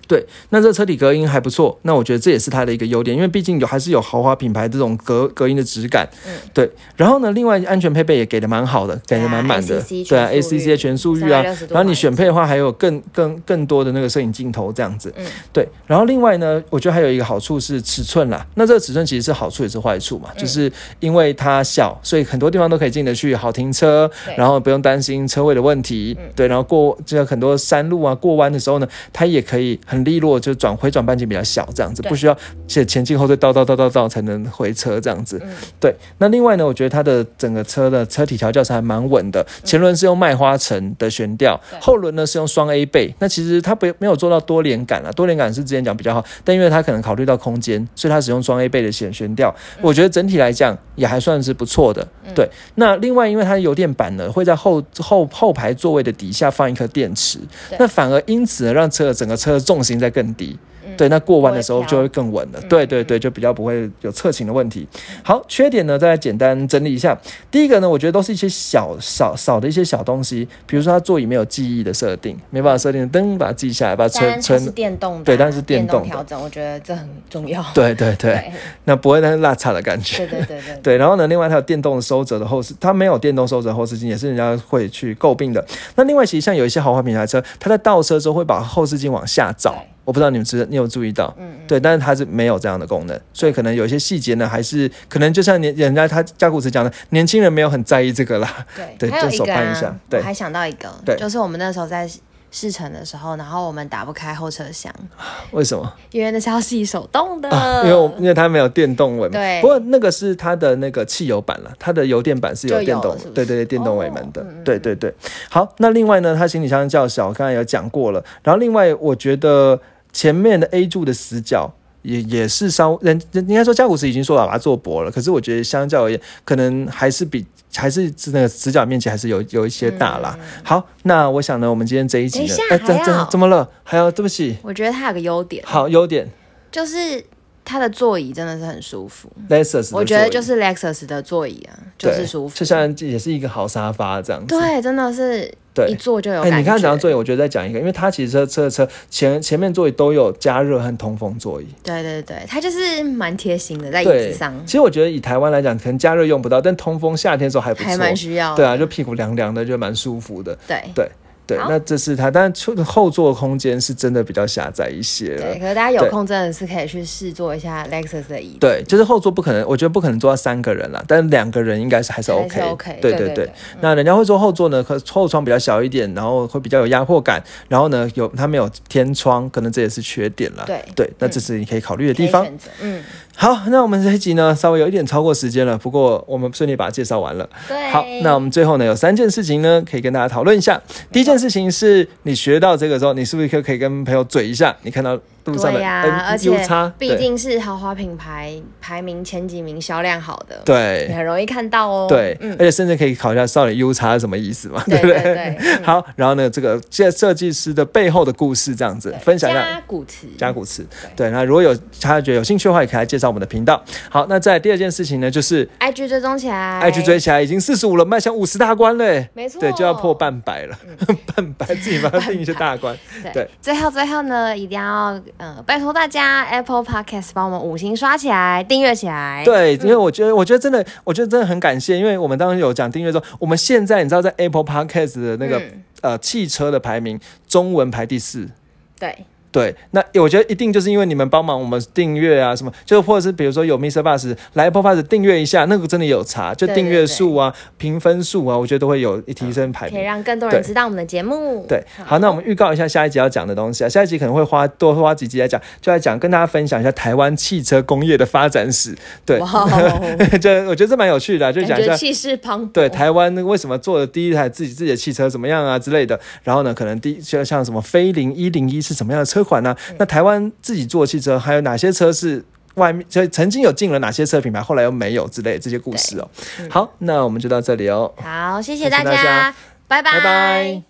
[0.09, 6.09] 对，那这车体隔音还不错，那我觉得这也是它的一个优点，因为毕竟有还是有豪华品牌这种隔隔音的质感。
[6.25, 6.67] 嗯，对。
[6.97, 9.79] 然后呢，另外安全配备也给的蛮好的，给的蛮满的。
[10.09, 15.13] 对啊，ACC 全速域啊，然后你选配的话还有更更更多的那个摄影镜头这样子。
[15.15, 15.67] 嗯，对。
[15.85, 18.43] 然后另外呢，我觉得还有一个好处是尺寸啦。
[18.55, 26.17] 那这个尺寸其实是好处也是坏处嗯嘛，就是因为它小，所以很多地方都可以进得去，好停车，然后不用担心车位的问题。
[26.19, 35.39] 嗯对，然后过这个很多山路啊，过弯的时候呢，它也可以很很利落，就转回转半径比较小，这样子不需要且前进后退倒倒倒倒倒才能回车这样子。
[35.43, 43.13] 嗯对，那另外呢，我觉得它的整个车的车体调教是还蛮稳的，前轮是用麦花臣的悬吊，对后轮呢是用双 A 背。
[43.19, 52.07] 那其实它不没有做到多连杆啊，多连杆是之前讲比较好，但因为它可能考虑到空间，所以它使用双 A 背的悬悬吊，我觉得整体来讲也还算是不错的。
[52.35, 57.39] 对，那另外因为它的油电板呢会在后后后排座位的底下放一颗电池，
[57.77, 60.56] 那反而因此呢让车的整个车的重心在更低。
[60.98, 62.62] 对，那过弯的时候就会更稳了。
[62.69, 64.87] 对对对，就比较不会有侧倾的问题。
[65.23, 67.17] 好，缺点呢，再来简单整理一下。
[67.50, 77.63] 第一个呢，我觉得都是一些小少少的一些小东西，比如说它座椅没有记忆的设定，没办法设定灯把它记下来，把车车但它是电动的啊，对但是电动调整，我觉得这很重要。
[77.73, 78.52] 对对对，
[78.85, 80.17] 那不会那落差的感觉。
[80.17, 85.63] 对对对对对，然后呢，另外它有电动收折的后视，它没有电动收折后视镜，也是人家会去诟病的。
[85.96, 98.65] 那另外，其实像有一些豪华品牌车，它在倒车之后会把后视镜往下照对，我不知道你们知你有注意到，嗯嗯，对，但是它是没有这样的功能，所以可能有一些细节呢，还是可能就像年人家他加古驰讲的，年轻人没有很在意这个啦。
[98.75, 102.10] 对 对就手扳一下啊，对还想到一个对，就是我们那时候在
[102.51, 104.91] 试乘的时候，然后我们打不开后车厢，
[105.53, 105.93] 为什么？
[106.10, 109.62] 因为那是要系手动的，啊，因为我因为它没有电动尾门，对。
[109.62, 115.13] 不过那个是它的那个汽油版了，它的油电版是有电动对对对，电动尾哦门的，对对对。
[115.47, 118.23] 好，那另外呢，它行李箱较小，刚才有讲过了。
[118.41, 119.79] 然后另外，我觉得
[120.12, 121.73] 前面的 A 柱的死角。
[122.01, 127.45] 也也是稍人人应该说，加古斯已经说了把它做薄了，可是我觉得相较而言，可能还是比
[127.75, 130.39] 还是那个死角面积还是有有一些大啦。
[130.63, 133.69] 好，那我想呢，我们今天这一集呢哎，怎怎怎么了？
[133.83, 136.25] 还有对不起，我觉得它有个优点，好优点
[136.71, 137.21] 就是
[137.63, 139.31] 它的座椅真的是很舒服。
[139.49, 144.47] ，Lexus，我觉得就是 Lexus 的座椅啊，就是舒服，就像也是一个好沙发这样子。
[144.47, 146.57] 对，真的是对一坐就有哎、感觉。
[146.57, 151.67] 你刚才讲到座椅，我觉得再讲一个，因为它其实车车车前前面座椅都有加热和通风座椅。
[151.83, 157.89] 对对对，它就是蛮贴心的，在椅子上，其实我觉得以台湾来讲，可能加热用不到，但通风夏天的时候还不错。
[157.89, 158.55] 还蛮需要。
[158.55, 160.57] 对啊，就屁股凉凉的，就蛮舒服的。
[160.67, 161.10] 对对
[161.50, 165.60] 对，那这是它，但是后座空间是真的比较狭窄一些了对，。
[165.60, 168.60] 可是大家有空真的是可以去试坐一下 Lexus 的椅子。
[168.60, 172.60] 对，就是后座不可能，我觉得不可能坐到三个人啦，但两个人应该是还是 OK。
[172.60, 173.50] 是 OK，对对对
[173.81, 180.63] 那人家会说后座呢，可后窗比较小一点，然后会比较有压迫感，然后呢有它没有天窗，可能这也是缺点啦。
[180.67, 182.47] 对对，那这是你可以考虑的地方。
[182.81, 183.04] 嗯，
[183.42, 187.50] 好，那我们这一集呢稍微有一点超过时间了，不过我们顺利把它介绍完了。
[187.69, 187.90] 对。
[187.90, 190.77] 好，那我们最后呢有三件事情呢可以跟大家讨论一下。
[191.10, 194.75] 第一件事情是你学到这个之后，你是不是可可以跟朋友嘴一下？
[194.81, 196.50] 你看到路上的对呀、哎而且
[196.98, 202.06] 毕竟是豪华品牌，排名前几名，销量好的，你对很容易看到哦。
[202.08, 202.56] 对，嗯。
[202.60, 205.21] 而，且甚至可以考一下少女 U 叉是什么意思嘛，对不对？
[205.21, 209.62] 对好，然后呢，这个这设计师的背后的故事这样子分享一下。
[209.62, 210.85] 加古词，加古词，
[211.15, 213.83] 对，那如果有他觉得有兴趣的话，也可以来介绍我们的频道。
[214.10, 216.81] 好，那在第二件事情呢，就是 IG 追踪起来。
[216.83, 219.60] IG 追起来已经四十五了，迈向五十大关嘞，没错。
[219.60, 220.77] 对，就要破半百了，
[221.35, 222.96] 半百自己把它定一些大关。
[223.23, 223.50] 对，对。
[223.62, 229.42] 最后最后呢，一定要呃拜托大家 Apple Podcast 帮我们五星刷起来，订阅起来。
[229.46, 238.50] 对，因为我觉得，我觉得真的，我觉得真的很感谢，因为我们当时有讲订阅之后，我们现在你知道，在 Apple Podcast 的那个、嗯呃汽车的排名，中文排第四。
[238.98, 244.02] 对对，那我觉得一定就是因为你们帮忙我们订阅啊，什么，就或者是比如说有 Mr.
[244.02, 249.95] Bus 来 Apple Bus 订阅一下，那个真的有差，就订阅数啊、评分数啊，我觉得都会有提升排名。
[249.95, 251.65] 可以让更多人知道我们的节目。
[251.67, 258.95] 对，好，那我们预告一下下一集要讲的东西啊，下一集可能会花多花几集来讲，就来讲跟大家分享一下台湾汽车工业的发展史。
[259.25, 261.95] 对，哇哦， 就我觉得这蛮有趣的啊、就讲一下。
[261.95, 262.71] 气势磅礴。
[262.71, 272.44] 对台湾为什么做的第一台自己自己的汽车怎么样啊之类的，然后呢，可能第就像什么飞凌一零一是什么样的车款呢、嗯那台湾自己做的汽车还有哪些车是
[272.75, 276.29] 外面所以曾经有进了哪些车品牌，后来又没有之类这些故事哦。
[276.69, 279.54] 好，那我们就到这里哦，好，谢谢大大家
[279.87, 280.13] 拜拜。
[280.13, 280.88] 拜拜。